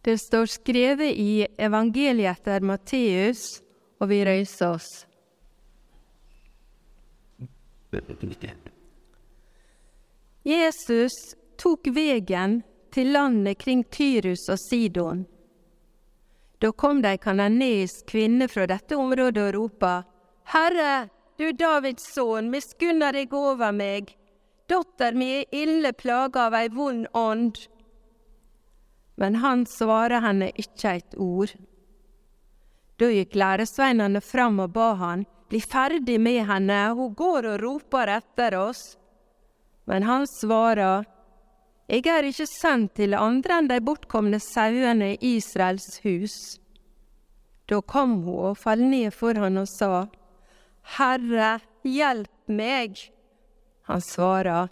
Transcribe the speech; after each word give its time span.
Det 0.00 0.18
står 0.18 0.46
skrevet 0.46 1.12
i 1.12 1.46
evangeliet 1.58 2.38
etter 2.38 2.64
Matteus, 2.64 3.60
og 4.00 4.08
vi 4.08 4.22
røyser 4.24 4.76
oss. 4.76 4.88
Jesus 10.46 11.18
tok 11.60 11.90
vegen 11.92 12.62
til 12.94 13.12
landet 13.12 13.58
kring 13.60 13.84
Tyrus 13.92 14.46
og 14.48 14.58
Sidon. 14.62 15.26
Da 16.60 16.72
kom 16.72 17.00
det 17.02 17.14
ei 17.16 17.20
kananisk 17.20 18.08
kvinne 18.12 18.48
fra 18.48 18.66
dette 18.68 18.96
området 18.96 19.46
og 19.48 19.54
ropa, 19.56 19.92
Herre, 20.52 21.08
du 21.40 21.52
Davids 21.56 22.08
sønn, 22.12 22.50
miskunna 22.52 23.12
deg 23.16 23.32
over 23.32 23.72
meg, 23.72 24.10
datter 24.68 25.16
mi 25.16 25.30
er 25.38 25.54
ille 25.56 25.92
plaga 25.96 26.48
av 26.48 26.56
ei 26.58 26.68
vond 26.74 27.06
ånd. 27.16 27.56
Men 29.20 29.36
han 29.42 29.66
svarer 29.68 30.22
henne 30.24 30.48
ikke 30.56 30.94
et 30.96 31.16
ord. 31.20 31.52
Da 33.00 33.08
gikk 33.12 33.36
læresveinene 33.36 34.22
fram 34.24 34.60
og 34.64 34.72
ba 34.76 34.94
han, 35.00 35.26
bli 35.50 35.60
ferdig 35.60 36.16
med 36.20 36.44
henne, 36.48 36.80
hun 36.96 37.14
går 37.18 37.48
og 37.52 37.62
roper 37.62 38.12
etter 38.16 38.56
oss. 38.56 38.82
Men 39.88 40.06
han 40.08 40.26
svarer, 40.30 41.04
jeg 41.90 42.06
er 42.06 42.28
ikke 42.28 42.46
sendt 42.46 42.94
til 43.00 43.16
andre 43.18 43.58
enn 43.58 43.68
de 43.70 43.80
bortkomne 43.82 44.38
sauene 44.40 45.14
i 45.16 45.36
Israels 45.36 45.98
hus. 46.04 46.36
Da 47.66 47.80
kom 47.82 48.20
hun 48.24 48.52
og 48.52 48.58
falt 48.58 48.86
ned 48.86 49.10
for 49.14 49.36
han 49.42 49.58
og 49.60 49.68
sa, 49.70 50.06
Herre, 50.96 51.58
hjelp 51.84 52.50
meg! 52.50 52.96
Han 53.90 54.00
svarer, 54.04 54.70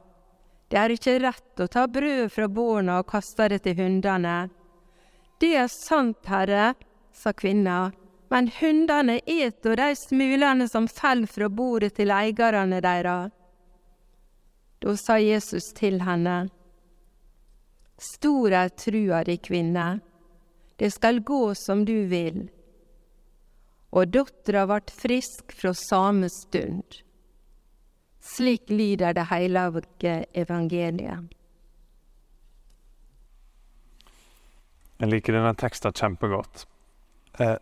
det 0.68 0.78
er 0.78 0.92
ikke 0.92 1.16
rett 1.22 1.62
å 1.64 1.66
ta 1.72 1.86
brød 1.88 2.28
fra 2.32 2.48
barna 2.52 2.98
og 3.00 3.08
kaste 3.08 3.48
det 3.52 3.62
til 3.64 3.78
hundene. 3.78 4.48
Det 5.40 5.54
er 5.56 5.70
sant, 5.72 6.20
herre, 6.28 6.74
sa 7.14 7.32
kvinna, 7.32 7.90
men 8.28 8.50
hundene 8.58 9.18
eter 9.24 9.78
de 9.80 9.88
smulene 9.96 10.68
som 10.68 10.88
faller 10.90 11.30
fra 11.30 11.48
bordet 11.48 11.94
til 11.96 12.12
eierne 12.12 12.82
deres. 12.84 13.32
Da 14.78 14.94
sa 14.96 15.16
Jesus 15.18 15.72
til 15.74 16.02
henne, 16.06 16.48
Stor 17.98 18.52
er 18.54 18.68
trua 18.78 19.24
di, 19.26 19.34
kvinne, 19.42 19.98
det 20.78 20.92
skal 20.94 21.18
gå 21.26 21.54
som 21.58 21.82
du 21.82 22.06
vil. 22.06 22.44
Og 23.90 24.12
dattera 24.14 24.68
vart 24.70 24.92
frisk 24.94 25.50
fra 25.50 25.72
samme 25.74 26.28
stund. 26.30 27.00
Slik 28.20 28.70
lyder 28.70 29.14
det 29.14 29.26
hellige 29.30 30.24
evangeliet. 30.34 31.34
Jeg 34.98 35.12
liker 35.12 35.36
denne 35.36 35.54
teksten 35.54 35.94
kjempegodt. 35.94 36.64
Eh, 37.38 37.58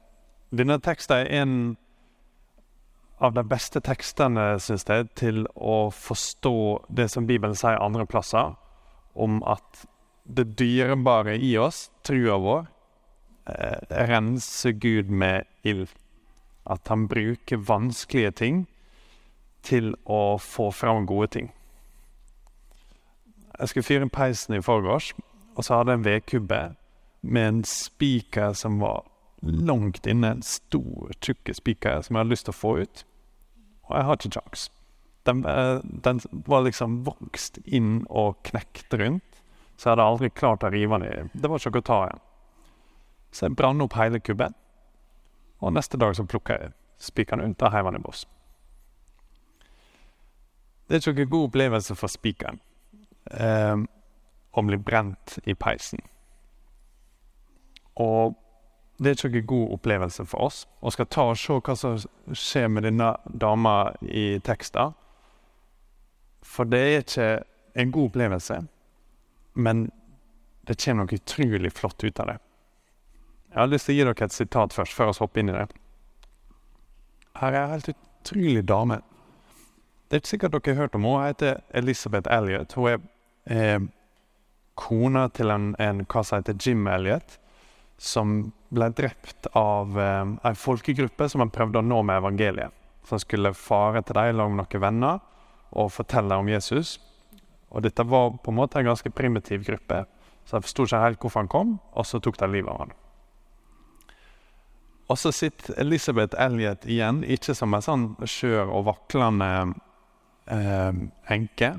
denne 0.57 0.79
teksten 0.81 1.19
er 1.19 1.43
en 1.43 1.57
av 3.21 3.35
de 3.37 3.45
beste 3.45 3.81
tekstene, 3.85 4.55
syns 4.61 4.87
jeg, 4.89 5.09
til 5.17 5.45
å 5.57 5.91
forstå 5.93 6.57
det 6.89 7.11
som 7.13 7.29
Bibelen 7.29 7.57
sier 7.57 7.81
andre 7.81 8.07
plasser, 8.09 8.55
om 9.15 9.43
at 9.49 9.85
det 10.25 10.57
dyrebare 10.59 11.37
i 11.37 11.55
oss, 11.61 11.91
trua 12.05 12.39
vår, 12.41 12.67
eh, 13.47 13.79
renser 14.09 14.73
Gud 14.73 15.11
med 15.11 15.45
ild. 15.63 15.93
At 16.67 16.89
han 16.89 17.07
bruker 17.07 17.57
vanskelige 17.57 18.31
ting 18.31 18.67
til 19.67 19.95
å 20.07 20.39
få 20.43 20.71
fram 20.75 21.07
gode 21.09 21.31
ting. 21.35 21.51
Jeg 23.57 23.73
skulle 23.73 23.89
fyre 23.89 24.09
peisen 24.13 24.57
i 24.57 24.63
forgårs, 24.63 25.13
og 25.57 25.65
så 25.65 25.79
hadde 25.79 25.95
jeg 25.95 26.01
en 26.01 26.07
vedkubbe 26.07 26.63
med 27.27 27.49
en 27.49 27.63
spiker 27.65 28.53
som 28.53 28.81
var 28.81 29.07
langt 29.41 30.07
inne. 30.07 30.37
En 30.37 30.43
stor, 30.45 31.13
tjukk 31.21 31.51
spiker 31.57 32.03
som 32.05 32.17
jeg 32.17 32.25
hadde 32.25 32.35
lyst 32.35 32.49
til 32.49 32.55
å 32.55 32.61
få 32.61 32.75
ut. 32.83 33.05
Og 33.89 33.97
jeg 33.97 34.09
har 34.09 34.21
ikke 34.21 34.35
kjangs. 34.37 34.69
Den, 35.27 35.43
eh, 35.49 35.81
den, 35.83 36.21
var 36.47 36.63
liksom 36.63 37.01
vokst 37.07 37.59
inn 37.65 38.05
og 38.11 38.37
knekt 38.47 38.95
rundt, 38.95 39.43
så 39.77 39.89
jeg 39.89 39.97
hadde 39.97 40.07
aldri 40.13 40.31
klart 40.31 40.63
å 40.63 40.71
rive 40.71 41.01
den 41.01 41.09
i. 41.09 41.41
Det 41.41 41.51
var 41.51 41.59
ikke 41.59 41.83
å 41.83 41.89
ta 41.89 41.99
igjen. 42.07 42.23
Så 43.33 43.47
jeg 43.47 43.57
brant 43.57 43.83
opp 43.83 43.97
hele 43.99 44.21
kubben, 44.21 44.55
og 45.59 45.75
neste 45.75 45.99
dag 45.99 46.15
så 46.15 46.25
plukka 46.25 46.61
jeg 46.61 46.73
spikeren 47.03 47.51
ut 47.51 47.63
og 47.63 47.73
heiv 47.73 47.91
den 47.91 47.99
i 47.99 48.05
boss. 48.05 48.27
Det 50.97 51.03
er 51.03 51.13
ikke 51.13 51.27
noen 51.27 51.33
god 51.35 51.47
opplevelse 51.51 51.95
for 52.01 52.09
spikeren 52.09 52.59
eh, 53.37 53.81
å 54.57 54.63
bli 54.65 54.79
brent 54.81 55.35
i 55.45 55.53
peisen. 55.53 56.01
Og 58.01 58.37
det 58.97 59.11
er 59.11 59.19
ikke 59.19 59.29
noen 59.35 59.49
god 59.51 59.75
opplevelse 59.77 60.25
for 60.25 60.47
oss. 60.47 60.63
Og 60.81 60.95
skal 60.95 61.09
ta 61.13 61.27
og 61.29 61.37
se 61.37 61.59
hva 61.59 61.75
som 61.77 61.99
skjer 62.33 62.71
med 62.73 62.87
denne 62.89 63.11
dama 63.29 63.75
i 64.01 64.39
teksten. 64.41 64.95
For 66.41 66.65
det 66.65 66.81
er 66.81 67.05
ikke 67.05 67.29
en 67.77 67.93
god 67.93 68.09
opplevelse, 68.09 68.57
men 69.61 69.83
det 70.65 70.79
kommer 70.81 71.05
noe 71.05 71.19
utrolig 71.21 71.73
flott 71.77 72.07
ut 72.07 72.23
av 72.25 72.31
det. 72.31 72.39
Jeg 73.53 73.61
har 73.61 73.69
lyst 73.69 73.91
til 73.91 73.99
å 73.99 73.99
gi 73.99 74.07
dere 74.09 74.31
et 74.31 74.39
sitat 74.39 74.73
først, 74.73 74.97
før 74.97 75.13
vi 75.13 75.21
hopper 75.21 75.45
inn 75.45 75.53
i 75.53 75.59
det. 75.59 75.67
Her 77.37 77.53
er 77.53 77.61
en 77.67 77.77
helt 77.77 77.93
utrolig 77.93 78.65
dame. 78.65 79.03
Det 80.07 80.17
er 80.17 80.23
ikke 80.23 80.35
sikkert 80.35 80.55
dere 80.55 80.75
har 80.75 80.83
hørt 80.85 80.95
om 80.95 81.03
henne. 81.03 81.19
Hun 81.19 81.27
heter 81.27 81.61
Elizabeth 81.75 82.31
Elliot. 82.33 82.73
Hun 82.79 82.89
er 82.93 83.01
eh, 83.51 83.81
kona 84.79 85.27
til 85.35 85.51
en, 85.51 85.73
en 85.83 86.05
hva 86.07 86.23
som 86.23 86.39
heter 86.39 86.59
Jim 86.63 86.87
Elliot 86.87 87.39
som 87.99 88.53
ble 88.69 88.91
drept 88.93 89.49
av 89.57 89.97
eh, 90.01 90.35
ei 90.49 90.55
folkegruppe 90.59 91.29
som 91.33 91.43
han 91.43 91.53
prøvde 91.53 91.81
å 91.81 91.87
nå 91.87 92.03
med 92.07 92.21
evangeliet. 92.21 92.75
Som 93.07 93.21
skulle 93.23 93.55
fare 93.55 94.03
til 94.03 94.19
dem 94.19 94.37
sammen 94.37 94.61
med 94.61 94.67
noen 94.67 94.83
venner 94.83 95.25
og 95.77 95.91
fortelle 95.95 96.39
om 96.39 96.49
Jesus. 96.51 96.97
Og 97.71 97.83
dette 97.83 98.05
var 98.07 98.37
på 98.43 98.53
en 98.53 98.59
måte 98.61 98.79
en 98.81 98.91
ganske 98.91 99.11
primitiv 99.11 99.65
gruppe, 99.67 100.05
så 100.47 100.57
jeg 100.57 100.67
forsto 100.69 100.87
ikke 100.87 101.03
helt 101.03 101.21
hvorfor 101.23 101.43
han 101.43 101.51
kom, 101.51 101.73
og 101.93 102.07
så 102.07 102.21
tok 102.23 102.39
de 102.39 102.49
livet 102.51 102.71
av 102.71 102.85
han. 102.85 102.95
Og 105.11 105.19
så 105.19 105.31
sitter 105.35 105.77
Elisabeth 105.79 106.39
Elliot 106.43 106.87
igjen, 106.87 107.23
ikke 107.23 107.55
som 107.55 107.75
en 107.75 107.85
sånn 107.85 108.07
skjør 108.27 108.71
og 108.71 108.87
vaklende 108.89 109.51
enke. 110.47 111.73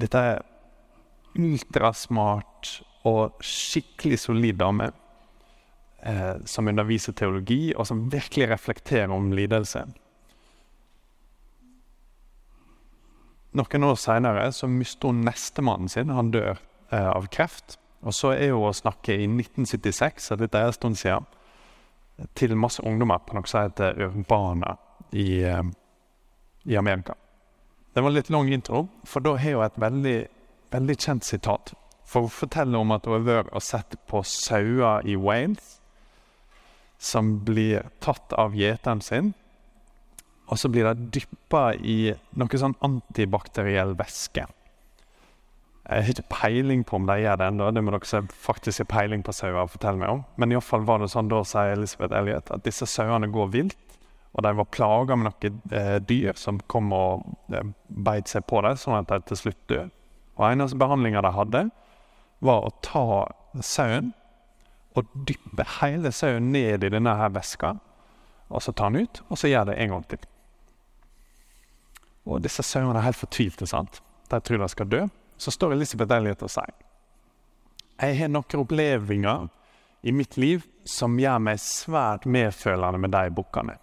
Dette 0.00 0.20
er 0.32 0.40
ultrasmart 1.36 2.70
og 3.08 3.40
skikkelig 3.44 4.18
solid 4.20 4.58
dame 4.60 4.90
eh, 6.02 6.36
som 6.48 6.68
underviser 6.68 7.16
teologi, 7.16 7.72
og 7.76 7.86
som 7.88 8.08
virkelig 8.12 8.50
reflekterer 8.50 9.12
om 9.12 9.32
lidelse. 9.32 9.84
Noen 13.56 13.84
år 13.84 13.96
seinere 13.98 14.50
mister 14.70 15.10
hun 15.10 15.24
nestemannen 15.26 15.90
sin. 15.90 16.12
Han 16.14 16.30
dør 16.30 16.54
eh, 16.54 17.10
av 17.10 17.26
kreft. 17.34 17.78
Og 18.00 18.14
så 18.16 18.32
er 18.36 18.54
hun 18.54 18.68
å 18.68 18.76
snakke 18.76 19.16
i 19.16 19.26
1976, 19.26 20.30
så 20.30 20.38
dette 20.40 20.56
er 20.56 20.70
en 20.70 20.76
stund 20.76 20.96
siden, 20.96 21.26
til 22.36 22.52
masse 22.56 22.82
ungdommer 22.84 23.20
på 23.24 23.36
noe 23.36 23.48
som 23.48 23.64
heter 23.64 23.96
Urbana 24.06 24.76
i, 25.12 25.42
eh, 25.44 25.64
i 26.68 26.76
Amerika. 26.76 27.16
Det 27.92 28.02
var 28.02 28.10
en 28.10 28.14
litt 28.14 28.30
lang 28.30 28.48
intro, 28.52 28.84
for 29.04 29.24
da 29.24 29.34
har 29.40 29.56
hun 29.58 29.66
et 29.66 29.80
veldig, 29.82 30.18
veldig 30.70 30.96
kjent 30.96 31.26
sitat. 31.26 31.72
For 32.06 32.26
hun 32.26 32.34
forteller 32.34 32.78
om 32.78 32.94
at 32.94 33.06
hun 33.06 33.16
har 33.18 33.26
vært 33.26 33.52
og 33.54 33.64
sett 33.66 33.98
på 34.10 34.22
sauer 34.26 35.06
i 35.06 35.16
Wales 35.18 35.76
som 37.00 37.38
blir 37.44 37.88
tatt 38.04 38.34
av 38.36 38.54
gjeteren 38.54 39.00
sin. 39.00 39.32
Og 40.50 40.58
så 40.60 40.68
blir 40.68 40.84
det 40.86 41.10
dyppa 41.16 41.70
i 41.74 42.12
noe 42.38 42.60
sånn 42.60 42.76
antibakteriell 42.84 43.94
væske. 43.98 44.44
Jeg 45.90 46.04
har 46.06 46.10
ikke 46.12 46.30
peiling 46.30 46.82
på 46.86 46.98
om 47.00 47.06
de 47.08 47.16
gjør 47.22 47.38
det 47.40 47.46
ennå, 47.50 47.70
det 47.74 47.82
må 47.82 47.94
dere 47.94 48.06
som 48.06 48.28
faktisk 48.30 48.84
har 48.84 48.90
peiling 48.92 49.24
på 49.26 49.34
sauer, 49.34 49.70
fortelle 49.70 49.98
meg 49.98 50.12
om. 50.12 50.20
Men 50.38 50.52
iallfall 50.52 50.84
var 50.86 51.00
det 51.02 51.08
sånn 51.10 51.30
da, 51.32 51.40
sier 51.46 51.72
Elisabeth 51.74 52.14
Elliot, 52.14 52.52
at 52.54 52.66
disse 52.66 52.86
sauene 52.86 53.30
går 53.32 53.48
vilt. 53.54 53.89
Og 54.30 54.44
de 54.46 54.52
var 54.56 54.68
plaga 54.70 55.16
med 55.18 55.30
noen 55.30 55.60
eh, 55.74 55.96
dyr 56.06 56.38
som 56.38 56.60
kom 56.70 56.92
og 56.94 57.26
eh, 57.54 57.72
beit 57.88 58.30
seg 58.30 58.46
på 58.46 58.62
dem, 58.62 58.78
sånn 58.78 59.00
at 59.00 59.10
de 59.10 59.20
til 59.30 59.40
slutt 59.42 59.60
døde. 59.70 59.90
Og 60.38 60.46
eneste 60.46 60.78
behandlinga 60.80 61.22
de 61.26 61.32
hadde, 61.36 61.62
var 62.40 62.64
å 62.64 62.72
ta 62.84 63.04
sauen 63.60 64.12
og 64.96 65.08
dyppe 65.28 65.66
hele 65.80 66.12
sauen 66.14 66.50
ned 66.54 66.86
i 66.86 66.92
denne 66.92 67.14
her 67.18 67.32
væska. 67.34 67.74
Og 68.50 68.62
så 68.64 68.72
ta 68.74 68.88
den 68.90 69.06
ut, 69.06 69.20
og 69.28 69.38
så 69.38 69.50
gjør 69.50 69.70
det 69.70 69.80
en 69.82 69.96
gang 69.96 70.06
til. 70.10 70.22
Og 72.30 72.40
disse 72.44 72.64
sauene 72.66 72.98
er 72.98 73.08
helt 73.08 73.18
fortvilte. 73.18 73.66
sant? 73.66 74.00
De 74.30 74.40
tror 74.40 74.62
de 74.62 74.68
skal 74.70 74.88
dø. 74.88 75.02
Så 75.36 75.52
står 75.54 75.74
Elisabeth 75.74 76.14
Elliot 76.14 76.42
og 76.46 76.52
sier 76.52 76.78
jeg 78.00 78.16
har 78.16 78.30
noen 78.32 78.62
opplevelser 78.62 79.48
i 80.08 80.12
mitt 80.16 80.38
liv 80.40 80.64
som 80.88 81.18
gjør 81.20 81.42
meg 81.44 81.58
svært 81.60 82.24
medfølende 82.24 83.00
med 83.02 83.12
de 83.12 83.26
bukkene. 83.36 83.74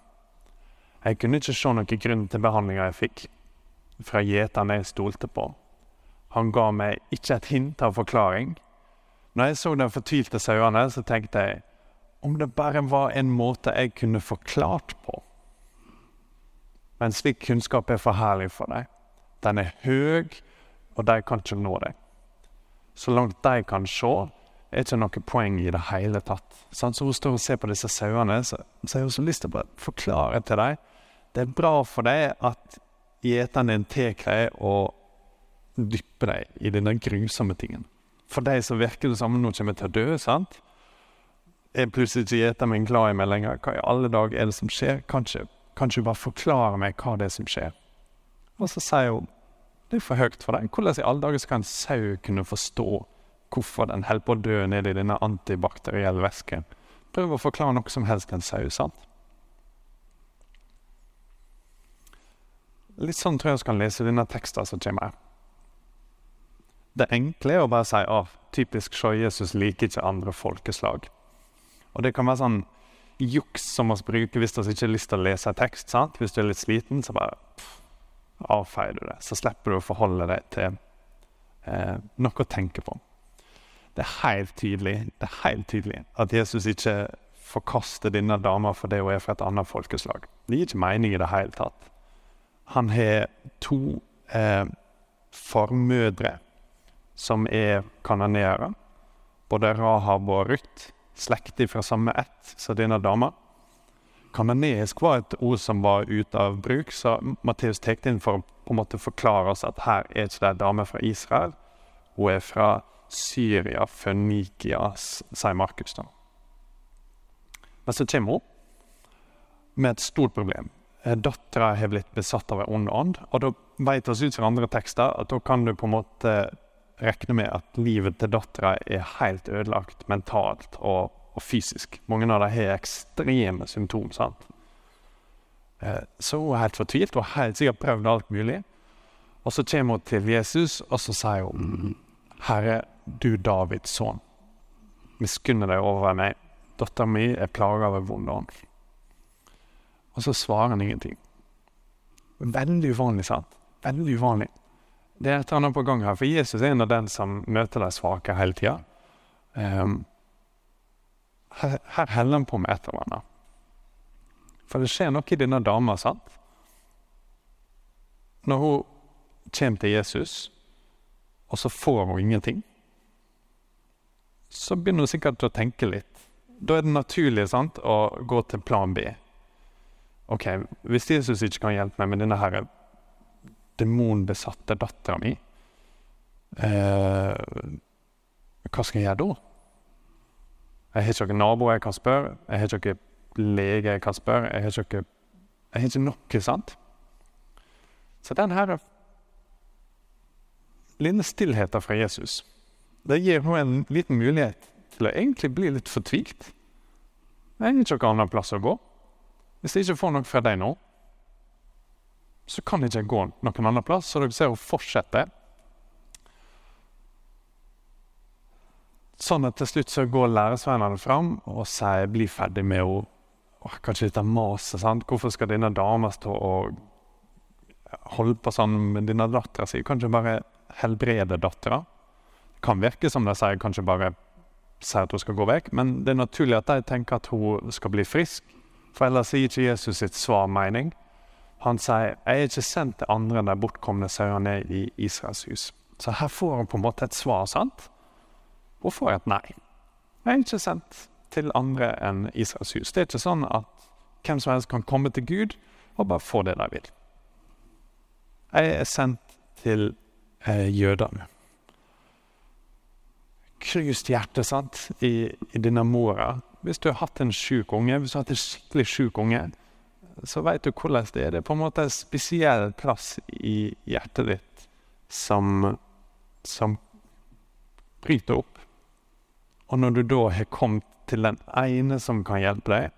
Jeg 1.06 1.20
kunne 1.20 1.40
ikke 1.40 1.54
se 1.54 1.74
noen 1.74 2.00
grunn 2.04 2.28
til 2.28 2.44
behandlinga 2.44 2.90
jeg 2.90 2.98
fikk 3.02 3.26
fra 4.06 4.22
gjeteren 4.26 4.74
jeg 4.74 4.90
stolte 4.90 5.28
på. 5.28 5.52
Han 6.36 6.52
ga 6.52 6.72
meg 6.72 7.00
ikke 7.14 7.38
et 7.38 7.52
hint 7.54 7.82
av 7.82 7.96
forklaring, 7.98 8.58
Når 9.38 9.46
jeg 9.46 9.58
så 9.58 9.76
de 9.76 9.86
fortvilte 9.90 10.40
sauene, 10.40 10.90
så 10.90 11.04
tenkte 11.06 11.40
jeg 11.40 11.62
om 12.26 12.40
det 12.40 12.56
bare 12.56 12.82
var 12.90 13.12
en 13.14 13.30
måte 13.30 13.70
jeg 13.70 13.94
kunne 13.94 14.20
forklart 14.20 14.96
på. 15.06 15.22
Men 17.00 17.14
slik 17.14 17.40
kunnskap 17.46 17.90
er 17.90 18.02
for 18.02 18.18
herlig 18.18 18.50
for 18.52 18.66
deg. 18.74 18.88
Den 19.46 19.62
er 19.62 19.76
høy, 19.84 20.26
og 20.96 21.06
de 21.06 21.22
kan 21.22 21.44
ikke 21.44 21.60
nå 21.62 21.78
deg. 21.86 21.94
Så 22.96 23.14
langt 23.14 23.44
de 23.44 23.62
kan 23.64 23.86
se, 23.86 24.14
er 24.72 24.84
ikke 24.84 25.00
noe 25.00 25.24
poeng 25.26 25.60
i 25.62 25.72
det 25.72 25.86
hele 25.92 26.20
tatt. 26.26 26.66
Så 26.72 26.92
hun 26.92 27.14
står 27.14 27.38
og 27.38 27.42
ser 27.42 27.60
på 27.62 27.70
disse 27.72 27.90
sauene, 27.92 28.42
så, 28.44 28.60
har 28.94 29.06
hun 29.06 29.14
så 29.14 29.24
lyst 29.24 29.46
til 29.46 29.56
å 29.56 29.64
forklare 29.80 30.42
til 30.46 30.60
dem 30.60 30.78
det 31.38 31.44
er 31.44 31.54
bra 31.54 31.84
for 31.86 32.08
deg 32.08 32.32
at 32.42 32.80
gjeteren 33.22 33.70
din 33.70 33.84
tar 33.86 34.16
dem 34.26 34.56
og 34.58 34.96
dypper 35.78 36.32
deg 36.32 36.64
i 36.66 36.72
denne 36.74 36.96
grusomme 36.98 37.54
tingen. 37.54 37.84
For 38.26 38.42
deg 38.42 38.64
så 38.66 38.80
virker 38.80 39.12
det 39.12 39.20
som 39.20 39.36
om 39.36 39.44
noen 39.44 39.54
kommer 39.54 39.78
til 39.78 39.86
å 39.86 39.94
dø, 39.94 40.06
sant? 40.18 40.58
Er 41.78 41.92
plutselig 41.94 42.26
ikke 42.26 42.40
gjeteren 42.40 42.74
min 42.74 42.88
glad 42.90 43.12
i 43.12 43.18
meg 43.20 43.30
lenger? 43.30 43.60
Hva 43.62 43.76
i 43.78 43.84
alle 43.86 44.10
dager 44.10 44.34
er 44.34 44.50
det 44.50 44.58
som 44.58 44.72
skjer? 44.74 45.04
Kanskje, 45.06 45.46
kanskje 45.78 46.08
bare 46.08 46.18
forklare 46.18 46.80
meg 46.82 46.98
hva 47.04 47.14
det 47.22 47.30
er 47.30 47.36
som 47.38 47.46
skjer? 47.46 47.78
Og 48.58 48.74
så 48.74 48.82
sier 48.82 49.14
hun 49.14 49.30
det 49.92 50.02
er 50.02 50.04
for 50.04 50.20
høyt 50.20 50.42
for 50.44 50.58
deg. 50.58 50.72
Hvordan 50.74 50.98
i 51.00 51.06
alle 51.06 51.24
dager 51.24 51.40
skal 51.40 51.62
en 51.62 51.70
sau 51.70 52.18
kunne 52.26 52.44
forstå 52.44 52.90
hvorfor 53.54 53.90
den 53.90 54.06
holder 54.08 54.26
på 54.26 54.36
å 54.36 54.42
dø 54.42 54.64
nede 54.70 54.92
i 54.92 54.98
denne 54.98 55.18
antibakterielle 55.24 56.24
væsken? 56.24 56.66
Prøv 57.16 57.36
å 57.36 57.42
forklare 57.42 57.76
noe 57.78 57.92
som 57.92 58.08
helst 58.10 58.34
en 58.34 58.44
sau, 58.44 58.68
sant? 58.74 59.08
Litt 62.98 63.18
sånn 63.18 63.38
tror 63.38 63.54
jeg 63.54 63.62
vi 63.62 63.70
kan 63.70 63.82
lese 63.82 64.06
denne 64.06 64.26
teksten 64.26 64.66
som 64.66 64.82
kommer 64.82 65.10
her. 65.10 65.18
Det 66.98 67.06
enkle 67.14 67.54
er 67.54 67.62
å 67.62 67.70
bare 67.70 67.86
si 67.86 68.00
at 68.02 68.34
typisk 68.58 68.96
så 68.98 69.12
Jesus 69.14 69.54
liker 69.54 69.86
ikke 69.86 70.06
andre 70.06 70.34
folkeslag. 70.34 71.06
Og 71.94 72.04
det 72.06 72.16
kan 72.18 72.26
være 72.26 72.42
sånn 72.42 72.64
juks 73.22 73.68
som 73.76 73.94
vi 73.94 73.98
bruker 74.06 74.42
hvis 74.42 74.58
vi 74.58 74.74
ikke 74.74 74.86
har 74.86 74.94
lyst 74.94 75.12
til 75.12 75.20
å 75.22 75.28
lese 75.28 75.54
tekst. 75.58 75.90
sant? 75.94 76.18
Hvis 76.18 76.34
du 76.34 76.42
er 76.42 76.50
litt 76.50 76.62
sliten, 76.62 77.04
så 77.06 77.14
bare 77.14 77.38
avfeier 78.50 78.98
du 78.98 79.06
det. 79.06 79.18
Så 79.22 79.38
slipper 79.38 79.74
du 79.74 79.78
å 79.78 79.86
forholde 79.86 80.28
deg 80.30 80.50
til 80.54 80.78
eh, 81.66 81.98
noe 82.18 82.46
å 82.46 82.50
tenke 82.50 82.82
på. 82.86 82.98
Det 83.98 84.04
er 84.06 84.16
helt 84.22 84.54
tydelig 84.58 84.98
det 85.18 85.26
er 85.26 85.38
helt 85.44 85.68
tydelig 85.68 86.04
at 86.22 86.34
Jesus 86.34 86.68
ikke 86.70 87.08
forkaster 87.48 88.12
denne 88.14 88.38
dama 88.44 88.74
fordi 88.76 89.00
hun 89.02 89.16
er 89.16 89.24
fra 89.24 89.34
et 89.34 89.42
annet 89.42 89.68
folkeslag. 89.68 90.28
Det 90.48 90.58
gir 90.58 90.68
ikke 90.68 90.84
mening 90.84 91.16
i 91.16 91.22
det 91.22 91.30
hele 91.32 91.54
tatt. 91.56 91.88
Han 92.76 92.92
har 92.92 93.30
to 93.64 94.02
eh, 94.36 94.68
formødre 95.32 96.38
som 97.16 97.48
er 97.52 97.88
kanonere. 98.04 98.74
Både 99.50 99.74
Rahab 99.74 100.30
og 100.30 100.50
Ruth, 100.50 100.92
slektig 101.16 101.70
fra 101.72 101.82
samme 101.82 102.12
ett 102.20 102.54
som 102.60 102.76
denne 102.76 103.00
dama. 103.00 103.32
Kanoneisk 104.36 105.02
var 105.02 105.24
et 105.24 105.38
ord 105.40 105.58
som 105.58 105.82
var 105.82 106.12
ute 106.12 106.38
av 106.38 106.60
bruk, 106.62 106.92
så 106.92 107.16
Matteus 107.48 107.80
tar 107.80 107.98
inn 108.06 108.20
for 108.22 108.42
å 108.42 108.44
på 108.68 108.76
en 108.76 108.82
måte 108.82 109.00
forklare 109.00 109.54
oss 109.54 109.64
at 109.64 109.80
her 109.86 110.04
er 110.12 110.28
ikke 110.28 110.42
det 110.44 110.50
ei 110.50 110.60
dame 110.60 110.84
fra 110.86 111.00
Israel. 111.00 111.54
Hun 112.18 112.34
er 112.34 112.42
fra 112.44 112.68
Syria, 113.14 113.86
Fønikia, 113.88 114.94
sier 114.98 115.54
Markus. 115.54 115.94
da. 115.94 116.06
Men 117.86 117.94
så 117.94 118.06
kommer 118.06 118.32
hun 118.32 118.42
med 119.76 119.92
et 119.92 120.00
stort 120.00 120.34
problem. 120.34 120.70
Eh, 121.04 121.16
dattera 121.16 121.76
har 121.76 121.88
blitt 121.88 122.12
besatt 122.16 122.52
av 122.52 122.62
en 122.62 122.74
ond 122.74 122.90
ånd. 122.90 123.20
Og 123.32 123.42
da 123.42 123.52
vet 123.78 124.10
vi 124.10 124.28
ut 124.28 124.36
fra 124.36 124.48
andre 124.48 124.68
tekster 124.68 125.14
at 125.22 125.30
da 125.32 125.40
kan 125.40 125.66
du 125.66 125.76
på 125.76 125.88
en 125.88 125.96
måte 125.96 126.34
regne 127.00 127.36
med 127.38 127.50
at 127.54 127.78
livet 127.78 128.18
til 128.20 128.32
dattera 128.34 128.74
er 128.90 129.06
helt 129.20 129.50
ødelagt 129.50 130.08
mentalt 130.10 130.80
og, 130.80 131.14
og, 131.36 131.42
fysisk. 131.44 132.00
Mange 132.10 132.28
av 132.34 132.42
dem 132.42 132.56
har 132.56 132.74
ekstreme 132.74 133.68
symptom. 133.70 134.12
sant? 134.12 134.48
Eh, 135.80 136.04
så 136.20 136.42
hun 136.42 136.56
er 136.56 136.66
helt 136.66 136.82
fortvilt 136.82 137.16
og 137.16 137.24
har 137.24 137.44
helt 137.44 137.62
sikkert 137.62 137.80
prøvd 137.86 138.08
alt 138.08 138.32
mulig. 138.32 138.64
Og 139.46 139.54
så 139.54 139.64
kommer 139.64 139.94
hun 139.94 140.02
til 140.02 140.28
Jesus, 140.28 140.82
og 140.90 141.00
så 141.00 141.14
sier 141.14 141.48
hun 141.48 141.96
Herre, 142.50 142.82
du 143.08 143.38
Davids 143.38 143.96
sønn, 143.98 144.20
miskunne 145.24 145.70
deg 145.70 145.84
over 145.84 146.16
meg. 146.18 146.36
Datteren 146.78 147.14
mi 147.16 147.32
er 147.34 147.50
plaga 147.50 147.90
av 147.90 147.98
en 147.98 148.06
vond 148.06 148.30
ånd. 148.30 148.52
Og 150.18 150.26
så 150.26 150.34
svarer 150.34 150.76
han 150.76 150.82
ingenting. 150.82 151.18
Veldig 152.38 152.92
uvanlig, 152.94 153.26
sant? 153.26 153.58
Veldig 153.86 154.18
uvanlig. 154.20 154.50
Det 155.18 155.32
er 155.32 155.40
et 155.40 155.50
eller 155.50 155.64
annet 155.64 155.74
på 155.74 155.86
gang 155.88 156.04
her, 156.06 156.16
for 156.16 156.30
Jesus 156.30 156.62
er 156.62 156.76
en 156.76 156.86
av 156.86 156.92
den 156.92 157.08
som 157.10 157.40
møter 157.48 157.82
de 157.82 157.90
svake 157.94 158.36
hele 158.38 158.54
tida. 158.58 158.76
Um, 159.54 160.04
her, 161.62 161.80
her 161.96 162.14
heller 162.14 162.38
han 162.38 162.46
på 162.46 162.60
med 162.62 162.70
et 162.74 162.90
eller 162.90 163.06
annet. 163.08 163.34
For 164.70 164.84
det 164.84 164.92
skjer 164.92 165.10
noe 165.16 165.34
i 165.34 165.40
denne 165.40 165.62
dama, 165.66 165.96
sant? 165.98 166.38
Når 168.46 168.62
hun 168.62 168.84
kommer 169.50 169.82
til 169.82 169.96
Jesus, 169.96 170.52
og 171.48 171.58
så 171.58 171.70
får 171.70 172.06
hun 172.06 172.20
ingenting, 172.20 172.62
så 174.50 174.76
begynner 174.76 175.06
du 175.06 175.12
sikkert 175.12 175.44
å 175.44 175.52
tenke 175.54 175.90
litt. 175.90 176.28
Da 176.60 176.78
er 176.78 176.86
det 176.86 176.94
naturlig 176.94 177.48
sant, 177.52 177.80
å 177.84 178.10
gå 178.26 178.42
til 178.50 178.64
plan 178.66 178.94
B. 178.96 179.06
OK, 180.34 180.48
hvis 180.90 181.10
Jesus 181.12 181.44
ikke 181.46 181.68
kan 181.68 181.76
hjelpe 181.76 182.02
meg 182.02 182.12
med 182.12 182.24
denne 182.24 182.40
her 182.40 182.64
demonbesatte 183.80 184.76
dattera 184.80 185.20
mi, 185.22 185.36
eh, 186.58 187.36
hva 188.68 188.84
skal 188.84 189.00
jeg 189.00 189.08
gjøre 189.08 189.22
da? 189.22 189.30
Jeg 190.98 191.06
har 191.06 191.14
ikke 191.14 191.30
noen 191.30 191.44
naboer 191.44 191.78
jeg 191.78 191.86
kan 191.86 191.96
spørre, 191.96 192.34
jeg 192.50 192.60
har 192.60 192.76
ikke 192.80 192.98
noen 192.98 193.56
lege 193.56 193.94
jeg 193.94 194.02
kan 194.02 194.18
spørre, 194.18 194.50
jeg 194.52 194.66
har 194.66 194.84
ikke, 194.84 195.04
jeg 195.06 195.82
har 195.82 195.90
ikke 195.92 196.06
noe, 196.08 196.42
sant? 196.42 196.78
Så 198.26 198.34
den 198.34 198.52
her 198.52 198.78
lille 201.00 201.24
stillheten 201.24 201.82
fra 201.82 201.96
Jesus, 201.96 202.42
det 203.08 203.22
gir 203.24 203.44
henne 203.46 203.60
en 203.62 203.86
liten 203.94 204.20
mulighet 204.20 204.68
til 204.98 205.08
å 205.08 205.14
egentlig 205.14 205.52
bli 205.56 205.72
litt 205.76 205.90
fortvilt. 205.92 206.52
Det 207.58 207.66
er 207.66 207.80
ikke 207.80 207.98
noen 207.98 208.12
annen 208.18 208.32
plass 208.32 208.54
å 208.54 208.62
gå. 208.62 208.76
Hvis 209.62 209.76
jeg 209.76 209.88
ikke 209.88 210.02
får 210.02 210.14
noe 210.14 210.28
fra 210.28 210.42
deg 210.46 210.60
nå, 210.62 210.74
så 212.48 212.64
kan 212.64 212.84
jeg 212.84 212.94
ikke 212.94 213.12
gå 213.12 213.24
noen 213.44 213.70
annen 213.72 213.86
plass. 213.86 214.12
Så 214.12 214.22
dere 214.22 214.36
ser 214.36 214.52
hun 214.52 214.60
fortsetter. 214.60 215.32
Sånn 219.18 219.48
at 219.50 219.58
til 219.58 219.70
slutt 219.72 219.92
så 219.92 220.06
går 220.06 220.30
læresveinene 220.30 221.00
fram 221.02 221.40
og 221.50 221.66
sier 221.68 222.06
'bli 222.08 222.28
ferdig 222.30 222.64
med 222.66 222.84
henne'. 222.84 223.08
Kanskje 223.82 224.08
dette 224.08 224.24
maset, 224.24 224.80
sant? 224.80 225.04
Hvorfor 225.08 225.30
skal 225.30 225.48
denne 225.48 225.74
dama 225.74 226.12
stå 226.12 226.32
og 226.32 226.78
holde 228.16 228.36
på 228.36 228.52
sånn 228.52 228.94
med 228.94 229.08
denne 229.08 229.28
dattera 229.28 229.66
si? 229.68 229.84
Kan 229.84 229.98
ikke 229.98 230.14
bare 230.14 230.44
helbrede 230.80 231.38
dattera? 231.42 231.86
Kan 232.64 232.82
virke 232.82 233.10
som 233.10 233.26
de 233.26 233.36
sier 233.36 233.60
kanskje 233.62 233.86
bare 233.86 234.14
sier 234.82 235.08
at 235.08 235.12
hun 235.12 235.20
skal 235.20 235.38
gå 235.38 235.46
vekk, 235.50 235.72
men 235.74 236.06
det 236.06 236.14
er 236.14 236.22
naturlig 236.22 236.58
at 236.58 236.68
de 236.68 236.82
tenker 236.82 237.16
at 237.16 237.28
hun 237.34 237.72
skal 237.72 237.92
bli 237.94 238.06
frisk. 238.06 238.44
For 238.94 239.06
ellers 239.06 239.32
sier 239.34 239.50
ikke 239.50 239.68
Jesus 239.68 239.98
sitt 240.02 240.16
svar 240.16 240.48
mening. 240.48 240.94
Han 241.66 241.78
sier 241.78 242.16
'Jeg 242.26 242.40
er 242.40 242.44
ikke 242.50 242.62
sendt 242.62 242.98
til 242.98 243.08
andre 243.10 243.40
enn 243.40 243.48
de 243.48 243.56
bortkomne 243.56 244.10
sauene 244.10 244.62
i 244.70 244.90
Israels 244.98 245.46
hus'. 245.46 245.72
Så 246.00 246.12
her 246.12 246.28
får 246.28 246.56
han 246.56 246.68
på 246.68 246.78
en 246.78 246.84
måte 246.84 247.06
et 247.06 247.14
svar, 247.14 247.46
sant? 247.46 247.90
Hun 248.82 248.92
får 248.92 249.12
et 249.12 249.28
nei. 249.28 249.54
Jeg 250.26 250.34
er 250.34 250.38
ikke 250.38 250.60
sendt 250.60 251.10
til 251.32 251.52
andre 251.56 252.04
enn 252.04 252.30
Israels 252.34 252.74
hus. 252.74 252.92
Det 252.92 253.02
er 253.02 253.06
ikke 253.06 253.20
sånn 253.20 253.46
at 253.46 253.66
hvem 254.26 254.40
som 254.40 254.54
helst 254.54 254.70
kan 254.70 254.84
komme 254.84 255.10
til 255.10 255.26
Gud 255.26 255.58
og 255.98 256.08
bare 256.08 256.20
få 256.20 256.42
det 256.42 256.58
de 256.58 256.68
vil. 256.72 256.86
Jeg 258.54 258.80
er 258.80 258.84
sendt 258.84 259.20
til 259.56 259.96
eh, 260.48 260.80
jødene. 260.82 261.26
Knust 263.68 264.08
hjerte, 264.08 264.46
sant, 264.48 264.88
i, 265.04 265.28
i 265.28 265.60
denne 265.60 265.84
mora 265.84 266.38
hvis 266.68 266.80
du 266.80 266.90
har 266.90 267.00
hatt 267.00 267.22
en 267.24 267.32
sjuk 267.32 267.72
unge, 267.74 268.00
hvis 268.02 268.12
du 268.12 268.18
har 268.18 268.26
hatt 268.26 268.34
en 268.34 268.42
skikkelig 268.42 268.86
sjuk 268.92 269.20
unge, 269.22 269.42
så 270.28 270.42
veit 270.44 270.66
du 270.66 270.72
hvordan 270.74 271.08
det 271.14 271.24
er. 271.24 271.32
Det 271.32 271.42
er 271.42 271.46
på 271.48 271.56
en 271.56 271.62
måte 271.62 271.86
en 271.86 271.94
spesiell 271.94 272.72
plass 272.78 273.18
i 273.38 273.72
hjertet 273.88 274.32
ditt 274.34 274.68
som, 275.14 275.78
som 276.44 276.78
bryter 278.04 278.42
opp. 278.42 278.60
Og 279.72 279.80
når 279.80 279.96
du 279.96 280.04
da 280.16 280.22
har 280.34 280.50
kommet 280.52 280.88
til 281.08 281.24
den 281.24 281.38
ene 281.56 282.02
som 282.04 282.24
kan 282.28 282.42
hjelpe 282.44 282.74
deg, 282.74 282.92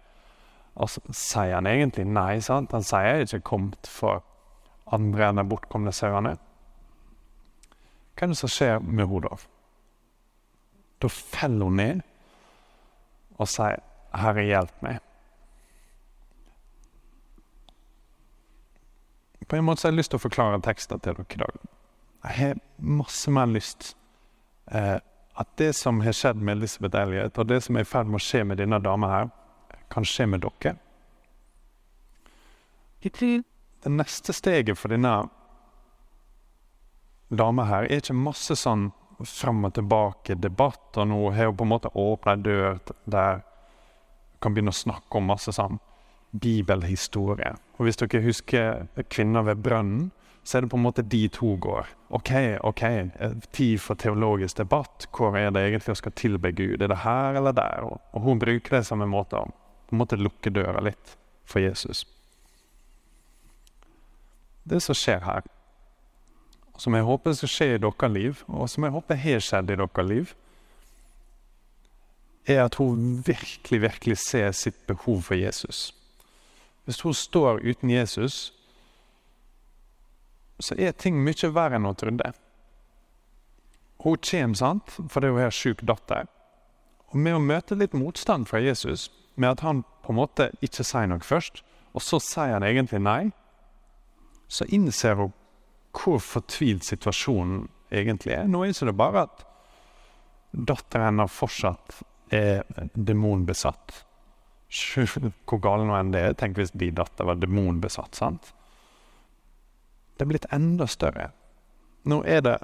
og 0.79 0.89
så 0.89 1.01
sier 1.11 1.57
han 1.57 1.67
egentlig 1.67 2.07
nei. 2.07 2.39
sant? 2.41 2.71
Han 2.71 2.85
sier 2.87 3.25
ikke 3.25 3.43
kommet 3.51 3.89
for 3.89 4.23
andre 4.89 5.27
enn 5.27 5.41
de 5.41 5.45
bortkomne 5.49 5.91
sauene. 5.93 6.37
Hva 8.15 8.25
er 8.25 8.31
det 8.31 8.39
som 8.39 8.51
skjer 8.51 8.79
med 8.79 9.05
henne 9.05 9.27
da? 9.27 9.37
Da 10.99 11.07
faller 11.09 11.65
hun 11.65 11.75
ned 11.75 12.01
og 13.39 13.47
sier, 13.47 13.79
'Herre, 14.13 14.43
hjelp 14.43 14.81
meg'. 14.83 14.99
På 19.49 19.55
en 19.55 19.63
måte 19.63 19.87
har 19.87 19.91
jeg 19.91 19.97
lyst 19.97 20.11
til 20.13 20.19
å 20.19 20.27
forklare 20.27 20.61
tekster 20.61 20.99
til 21.01 21.15
dere 21.17 21.25
i 21.33 21.39
dag. 21.41 21.55
Jeg 22.23 22.35
har 22.37 22.59
masse 22.77 23.31
mer 23.31 23.47
lyst 23.49 23.95
eh, 24.71 24.99
at 25.39 25.47
det 25.57 25.71
som 25.75 26.01
har 26.01 26.13
skjedd 26.13 26.35
med 26.35 26.57
Elisabeth 26.57 26.99
Elliot, 26.99 27.37
og 27.37 27.47
det 27.47 27.63
som 27.63 27.75
er 27.75 27.81
i 27.81 27.89
ferd 27.89 28.11
med 28.11 28.19
å 28.19 28.23
skje 28.23 28.43
med 28.45 28.59
denne 28.59 28.79
dama 28.83 29.09
her, 29.09 29.29
kan 29.89 30.05
skje 30.05 30.27
med 30.29 30.43
dere. 30.45 30.75
Det 33.01 33.89
neste 33.89 34.35
steget 34.35 34.77
for 34.77 34.91
denne 34.91 35.15
dama 37.29 37.65
her 37.69 37.87
er 37.87 38.03
ikke 38.03 38.17
masse 38.17 38.57
sånn 38.59 38.89
fram 39.27 39.65
og 39.67 39.73
tilbake 39.75 40.37
debatt, 40.39 40.97
og 40.97 41.09
nå 41.11 41.19
har 41.35 41.49
hun 41.49 41.57
på 41.59 41.67
en 41.67 41.73
måte 41.73 41.91
åpna 41.93 42.35
ei 42.37 42.43
dør 42.45 42.79
der 43.05 43.41
hun 43.41 44.43
kan 44.43 44.55
begynne 44.55 44.71
å 44.71 44.79
snakke 44.79 45.19
om 45.19 45.27
masse 45.27 45.51
sånn 45.51 45.81
bibelhistorie. 46.31 47.55
Og 47.77 47.87
hvis 47.87 47.99
dere 47.99 48.23
husker 48.23 48.87
kvinner 49.11 49.43
ved 49.47 49.63
brønnen, 49.65 50.09
så 50.43 50.57
er 50.57 50.63
det 50.63 50.71
på 50.71 50.77
en 50.79 50.85
måte 50.85 51.03
dit 51.03 51.35
hun 51.41 51.59
går. 51.61 51.89
OK, 52.15 52.31
ok, 52.65 52.83
tid 53.51 53.81
for 53.83 53.99
teologisk 53.99 54.61
debatt. 54.61 55.09
Hvor 55.13 55.35
er 55.37 55.51
det 55.51 55.65
egentlig 55.65 55.93
hun 55.93 55.99
skal 55.99 56.15
tilbe 56.15 56.53
Gud? 56.55 56.81
Er 56.81 56.89
det 56.89 57.03
her 57.03 57.37
eller 57.37 57.53
der? 57.53 57.85
Og 57.85 58.21
hun 58.23 58.39
bruker 58.39 58.79
det 58.79 58.85
som 58.87 59.03
en 59.03 59.11
måte 59.11 59.41
å 59.41 59.49
på 59.89 59.95
en 59.95 60.03
måte 60.03 60.19
lukke 60.21 60.51
døra 60.53 60.83
litt 60.85 61.15
for 61.49 61.63
Jesus. 61.63 62.03
Det 64.69 64.77
som 64.85 64.93
skjer 64.93 65.23
her, 65.25 65.47
som 66.79 66.95
jeg 66.95 67.03
håper 67.03 67.35
skal 67.35 67.51
skje 67.51 67.67
i 67.75 67.81
deres 67.81 68.13
liv, 68.13 68.43
og 68.47 68.69
som 68.71 68.85
jeg 68.85 68.95
håper 68.95 69.19
har 69.19 69.43
skjedd 69.43 69.71
i 69.73 69.79
deres 69.79 70.07
liv, 70.07 70.33
er 72.49 72.63
at 72.63 72.75
hun 72.79 73.19
virkelig, 73.25 73.81
virkelig 73.81 74.17
ser 74.17 74.51
sitt 74.51 74.79
behov 74.87 75.21
for 75.21 75.35
Jesus. 75.35 75.93
Hvis 76.85 77.01
hun 77.01 77.13
står 77.13 77.59
uten 77.61 77.89
Jesus, 77.89 78.53
så 80.59 80.75
er 80.77 80.91
ting 80.91 81.19
mye 81.23 81.51
verre 81.53 81.77
enn 81.77 81.85
hun 81.85 81.95
trodde. 81.95 82.31
Hun 83.99 84.17
kommer, 84.23 84.55
sant, 84.55 84.95
fordi 85.11 85.27
hun 85.27 85.41
har 85.43 85.53
sjuk 85.55 85.83
datter. 85.85 86.27
Og 87.11 87.17
med 87.19 87.35
å 87.35 87.43
møte 87.43 87.75
litt 87.75 87.93
motstand 87.93 88.47
fra 88.47 88.61
Jesus, 88.63 89.09
med 89.35 89.51
at 89.51 89.63
han 89.65 89.83
på 90.03 90.13
en 90.13 90.19
måte 90.19 90.49
ikke 90.61 90.85
sier 90.87 91.07
noe 91.09 91.23
først, 91.23 91.63
og 91.93 92.03
så 92.03 92.19
sier 92.23 92.55
han 92.55 92.65
egentlig 92.65 93.01
nei, 93.03 93.31
så 94.49 94.65
innser 94.73 95.17
hun 95.19 95.33
hvor 95.95 96.19
fortvilt 96.21 96.85
situasjonen 96.85 97.67
egentlig 97.91 98.35
er. 98.35 98.47
Nå 98.47 98.63
er 98.65 98.73
det 98.73 98.97
bare 98.97 99.25
at 99.27 99.43
datteren 100.51 101.09
hennes 101.09 101.33
fortsatt 101.33 101.99
er 102.33 102.63
demonbesatt. 102.93 104.03
Hvor 104.69 105.61
gal 105.63 105.85
nå 105.87 105.95
enn 105.97 106.13
det 106.13 106.21
er. 106.21 106.37
Tenk 106.37 106.59
hvis 106.59 106.75
de 106.77 106.91
datter 106.93 107.25
var 107.25 107.39
demonbesatt. 107.41 108.15
sant? 108.15 108.53
Det 110.15 110.25
er 110.25 110.29
blitt 110.33 110.49
enda 110.53 110.85
større. 110.87 111.31
Nå 112.03 112.23
er 112.25 112.43
det 112.45 112.59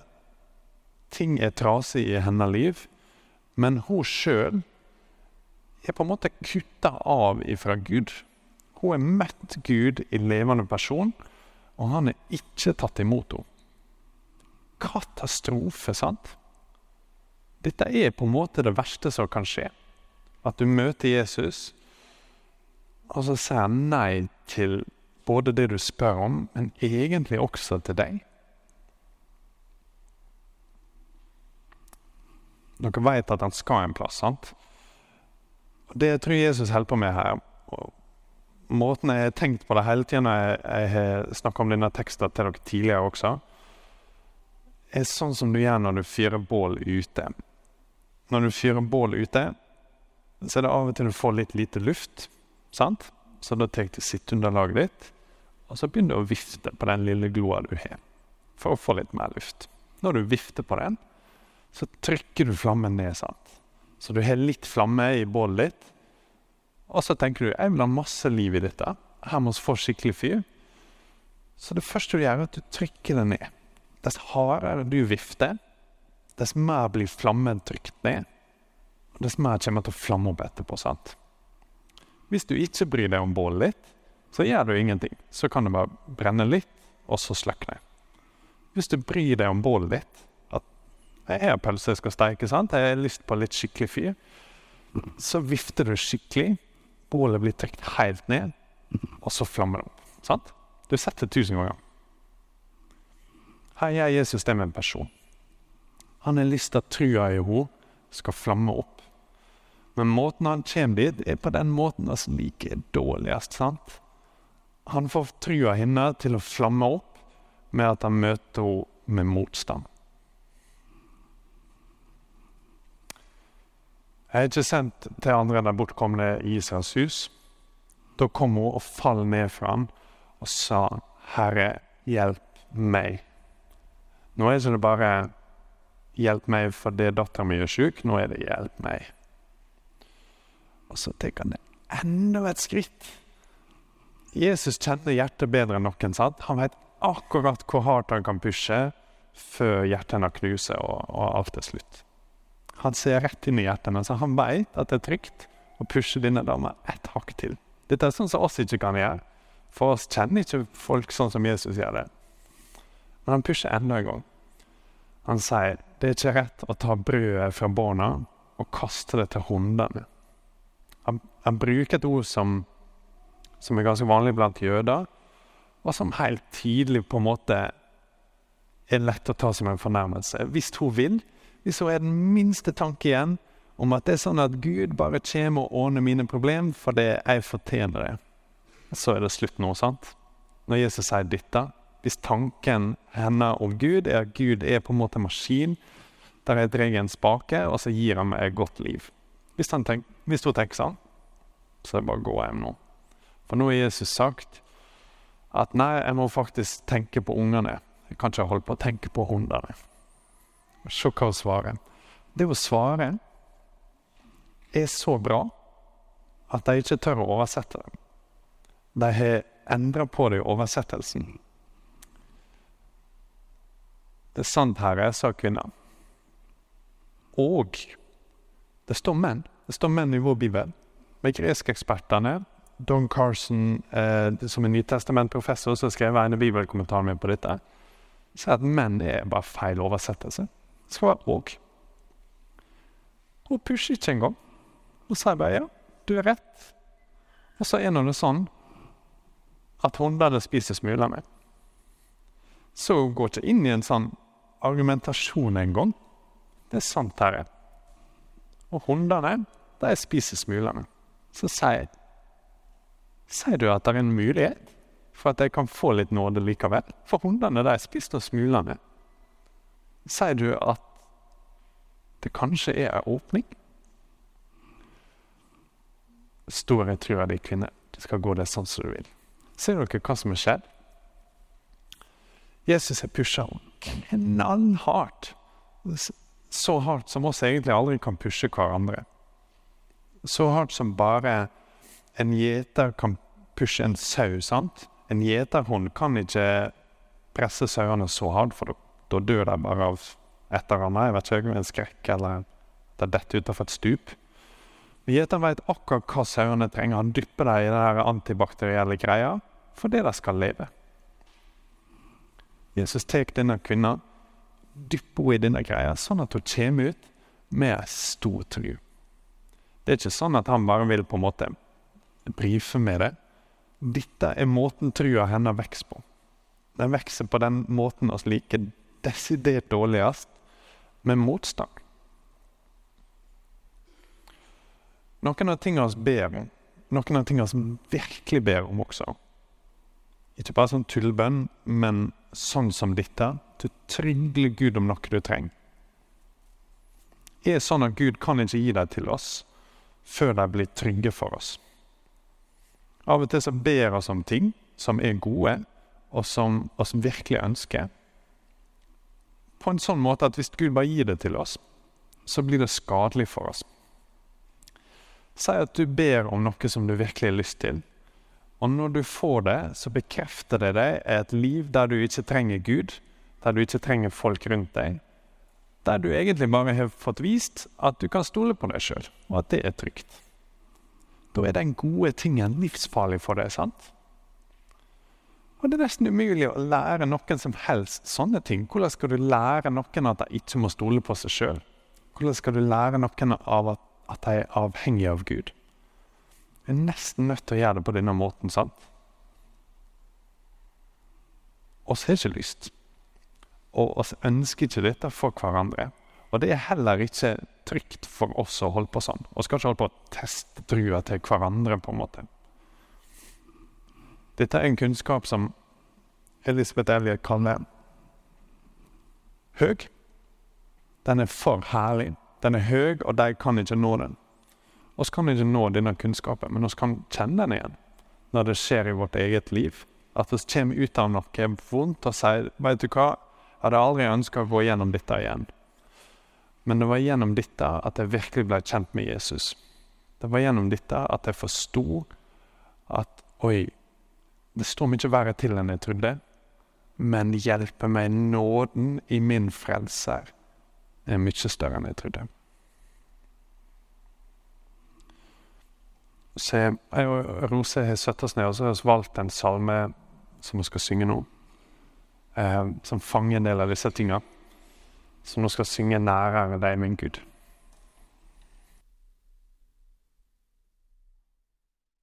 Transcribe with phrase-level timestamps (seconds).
[1.16, 2.80] Ting er trasig i hennes liv,
[3.56, 4.64] men hun sjøl
[5.86, 8.12] er på en måte kutta av ifra Gud.
[8.82, 11.14] Hun har møtt Gud i levende person,
[11.76, 13.52] og han er ikke tatt imot henne.
[14.82, 16.36] Katastrofe, sant?
[17.64, 19.70] Dette er på en måte det verste som kan skje.
[20.46, 21.72] At du møter Jesus,
[23.10, 24.84] og så sier han nei til
[25.26, 28.20] både det du spør om, men egentlig også til deg.
[32.84, 34.52] Dere vet at han skal en plass, sant?
[35.96, 37.40] Det jeg tror Jesus holder på med her
[37.74, 37.94] og
[38.68, 42.32] Måten jeg har tenkt på det hele tiden når jeg har snakka om denne teksten
[42.32, 43.34] til dere tidligere også,
[44.96, 47.28] er sånn som du gjør når du fyrer bål ute.
[48.34, 49.44] Når du fyrer bål ute,
[50.46, 52.30] så er det av og til du får litt lite luft.
[52.72, 53.12] sant?
[53.42, 55.12] Så da tar du sitteunderlaget ditt,
[55.70, 58.00] og så begynner du å vifte på den lille gloa du har,
[58.58, 59.70] for å få litt mer luft.
[60.02, 60.98] Når du vifter på den,
[61.72, 63.16] så trykker du flammen ned.
[63.18, 63.60] sant?
[64.00, 65.92] Så du har litt flamme i bålet ditt.
[66.94, 68.96] Og så tenker du jeg vil ha masse liv i dette.
[69.26, 70.44] Her må vi få skikkelig fyr.
[71.58, 73.46] Så det første du gjør, er at du trykker det ned.
[74.06, 75.56] Dess hardere du vifter,
[76.38, 78.28] dess mer blir flammen trykt ned.
[79.16, 80.78] Og dess mer kommer til å flamme opp etterpå.
[80.78, 81.16] sant?
[82.30, 83.92] Hvis du ikke bryr deg om bålet ditt,
[84.36, 85.16] så gjør du ingenting.
[85.32, 86.70] Så kan det bare brenne litt,
[87.08, 87.80] og så slukne.
[88.76, 90.26] Hvis du bryr deg om bålet ditt,
[91.26, 92.74] jeg har pølse jeg skal steike, sant?
[92.76, 94.12] jeg har lyst på litt skikkelig fyr.
[95.18, 96.60] Så vifter du skikkelig.
[97.16, 98.52] Bålet blir trukket helt ned,
[99.22, 100.02] og så flammer det opp.
[100.26, 100.54] Sant?
[100.88, 101.78] Du har sett det tusen ganger.
[103.80, 105.10] Her gjør Jesus det med en person.
[106.28, 107.66] Han har lyst til at trua i henne
[108.16, 109.02] skal flamme opp.
[109.96, 113.54] Men måten han kommer dit, er på den måten som liker dårligst.
[113.54, 114.00] sant?
[114.92, 117.20] Han får trua henne til å flamme opp
[117.72, 119.84] med at han møter henne med motstand.
[124.36, 127.18] Jeg er ikke sendt til andre enn den bortkomne Israels hus.
[128.20, 129.86] Da kom hun og falt ned fra ham
[130.44, 131.00] og sa,
[131.32, 133.24] 'Herre, hjelp meg'.
[134.36, 135.30] Nå er det ikke bare
[136.20, 139.08] 'hjelp meg fordi datteren min er sjuk', nå er det 'hjelp meg'.
[140.90, 141.62] Og så tar han det
[142.04, 143.12] enda et skritt.
[144.36, 146.14] Jesus kjenner hjertet bedre enn noen.
[146.14, 146.44] sant?
[146.50, 148.92] Han vet akkurat hvor hardt han kan pushe
[149.34, 152.04] før hjertet hennes knuser og, og alt er slutt.
[152.86, 155.48] Han ser rett inn i hjertene, så han veit at det er trygt
[155.82, 157.56] å pushe denne dama ett hakk til.
[157.90, 159.24] Dette er sånn som oss ikke kan gjøre.
[159.74, 162.06] For oss kjenner ikke folk sånn som Jesus gjør det.
[163.26, 164.24] Men han pusher enda en gang.
[165.26, 168.10] Han sier det er ikke rett å ta brødet fra barna
[168.62, 170.06] og kaste det til hundene.
[171.10, 172.60] Han, han bruker et ord som,
[173.60, 175.10] som er ganske vanlig blant jøder,
[175.86, 177.58] og som helt tidlig på en måte
[178.86, 180.46] er lett å ta som en fornærmelse.
[180.54, 181.18] Hvis hun vil,
[181.66, 183.40] hvis hun er den minste tanke igjen
[183.82, 187.44] om at det er sånn at Gud bare kommer og ordner mine problemer fordi jeg
[187.44, 188.14] fortjener det,
[188.96, 190.14] så er det slutt nå, sant?
[190.70, 191.66] Når Jesus sier dette,
[192.06, 195.74] hvis tanken hennes om Gud er at Gud er på en måte en maskin
[196.46, 199.10] der jeg drar en spake, og så gir han meg et godt liv
[199.58, 200.98] Hvis, tenk, hvis hun tenker sånn,
[201.82, 202.76] så er det bare å gå hjem nå.
[203.50, 204.62] For nå har Jesus sagt
[205.56, 207.80] at nei, jeg må faktisk tenke på ungene.
[208.10, 209.72] Jeg kan ikke holde på å tenke på hundene.
[210.90, 211.78] Se hva hun svarer.
[212.34, 213.16] Det å svare
[214.76, 215.46] er så bra
[216.54, 218.00] at de ikke tør å oversette det.
[218.96, 221.26] De har endra på det i oversettelsen.
[224.36, 225.64] Det er sant, Herre, sa kvinna.
[227.40, 227.80] Og
[228.88, 229.46] det står menn.
[229.68, 230.74] Det står menn i vår bibel.
[231.24, 232.42] Med greskekspertene,
[232.78, 237.58] Don Carson, eh, som er nytestamentprofessor, som skrev en av bibelkommentarene på dette,
[238.36, 240.48] sier at menn er bare feil oversettelse.
[241.02, 241.56] Være òg.
[243.50, 244.36] Hun pusher ikke engang.
[245.08, 245.66] Hun sier bare ja,
[246.08, 246.70] du er rett.
[247.60, 248.46] Og så er nå det sånn
[249.86, 251.22] at hundene spiser smulene.
[252.76, 254.10] Så hun går ikke inn i en sånn
[254.66, 255.94] argumentasjon engang.
[256.72, 257.46] Det er sant, Herre.
[258.74, 259.38] Og hundene,
[259.80, 260.88] de spiser smulene.
[261.36, 261.88] Så sier
[263.26, 264.74] Sier du at det er en mulighet
[265.18, 266.86] for at jeg kan få litt nåde likevel?
[267.10, 268.78] For hundene, de spiser smulene.
[270.06, 270.82] Sier du at
[272.24, 273.46] det kanskje er en åpning?
[276.50, 277.74] Store tror jeg de kvinner.
[277.96, 279.08] Det skal gå det sånn som du vil.
[279.58, 280.66] Ser dere hva som har skjedd?
[282.66, 285.34] Jesus har pusha henne knallhardt.
[286.50, 289.04] Så hardt som oss egentlig aldri kan pushe hverandre.
[290.26, 291.48] Så hardt som bare
[292.18, 293.18] en gjeter kan
[293.56, 294.42] pushe en sau.
[294.42, 294.88] sant?
[295.10, 296.72] En gjeterhund kan ikke
[297.36, 298.74] presse sauene så hardt, for
[299.12, 300.06] da dør de bare av
[300.52, 301.08] et eller annet.
[301.08, 302.46] Jeg vet ikke, en skrekk eller
[303.00, 304.14] det detter utenfor et stup.
[305.06, 306.98] Gjeteren vet akkurat hva sauene trenger.
[306.98, 309.36] Han dypper dem i den antibakterielle greia
[309.76, 310.70] fordi de skal leve.
[312.76, 314.00] Jesus tar denne kvinnen,
[314.76, 317.12] dypper henne i denne greia, sånn at hun kommer ut
[317.56, 318.74] med stor tro.
[319.86, 321.52] Det er ikke sånn at han bare vil på en måte
[322.40, 323.12] brife med det.
[323.80, 326.02] Dette er måten trua hennes vokser på.
[326.80, 328.72] Den vokser på den måten oss liker
[329.06, 330.30] desidert dårligst,
[331.06, 331.82] med motstand.
[335.26, 336.50] Noen av tingene vi ber om,
[336.94, 339.16] noen av tingene vi virkelig ber om også,
[340.36, 345.54] ikke bare sånn tullbønn, men sånn som dette, til tryggelig Gud om noe du trenger.
[347.46, 349.46] er sånn at Gud kan ikke gi dem til oss
[350.06, 351.56] før de blir trygge for oss.
[353.06, 355.60] Av og til så ber oss om ting som er gode,
[356.12, 357.90] og som oss virkelig ønsker.
[359.60, 361.58] På en sånn måte at hvis Gud bare gir det til oss,
[362.26, 363.64] så blir det skadelig for oss.
[365.36, 367.82] Si at du ber om noe som du virkelig har lyst til.
[368.64, 372.62] Og når du får det, så bekrefter det deg et liv der du ikke trenger
[372.64, 373.00] Gud,
[373.44, 375.02] der du ikke trenger folk rundt deg.
[375.86, 379.44] Der du egentlig bare har fått vist at du kan stole på deg sjøl, og
[379.44, 380.22] at det er trygt.
[381.36, 383.92] Da er den gode tingen livsfarlig for deg, sant?
[385.66, 388.68] Og det er nesten umulig å lære noen som helst sånne ting.
[388.70, 391.62] Hvordan skal du lære noen at de ikke må stole på seg sjøl?
[392.14, 393.82] Hvordan skal du lære noen av at,
[394.14, 395.50] at de er avhengige av Gud?
[395.50, 398.86] Du er nesten nødt til å gjøre det på denne måten, sant?
[401.90, 402.70] Oss har ikke lyst.
[403.74, 405.90] Og oss ønsker ikke dette for hverandre.
[406.30, 409.26] Og det er heller ikke trygt for oss å holde på sånn.
[409.34, 412.30] Og skal ikke holde på å teste trua til hverandre, på en måte.
[414.38, 415.54] Dette er en kunnskap som
[416.46, 417.64] Elisabeth Elliot kaller
[419.60, 419.88] høg.
[421.06, 422.14] Den er for herlig.
[422.44, 424.18] Den er høg, og de kan ikke nå den.
[424.98, 427.76] Vi kan ikke nå denne kunnskapen, men vi kan kjenne den igjen
[428.36, 429.86] når det skjer i vårt eget liv.
[430.16, 434.04] At vi kommer ut av noe vondt og sier 'Vet du hva, jeg hadde aldri
[434.04, 435.48] ønska å gå gjennom dette igjen'.
[436.66, 439.56] Men det var gjennom dette at jeg virkelig ble kjent med Jesus.
[440.22, 442.06] Det var gjennom dette at jeg forsto
[442.90, 443.68] at oi,
[444.56, 446.14] det står mye verre til enn jeg trodde.
[446.98, 450.32] Men hjelpe meg nåden i min frelser
[451.06, 452.26] er mye større enn jeg trodde.
[456.36, 459.78] Så jeg, og Rose har satt oss ned og så har vi valgt en salme
[460.44, 461.22] som vi skal synge nå.
[462.36, 464.20] Eh, som fanger en del av disse tingene
[465.26, 467.20] som nå skal synge 'Nærere deg, min Gud'.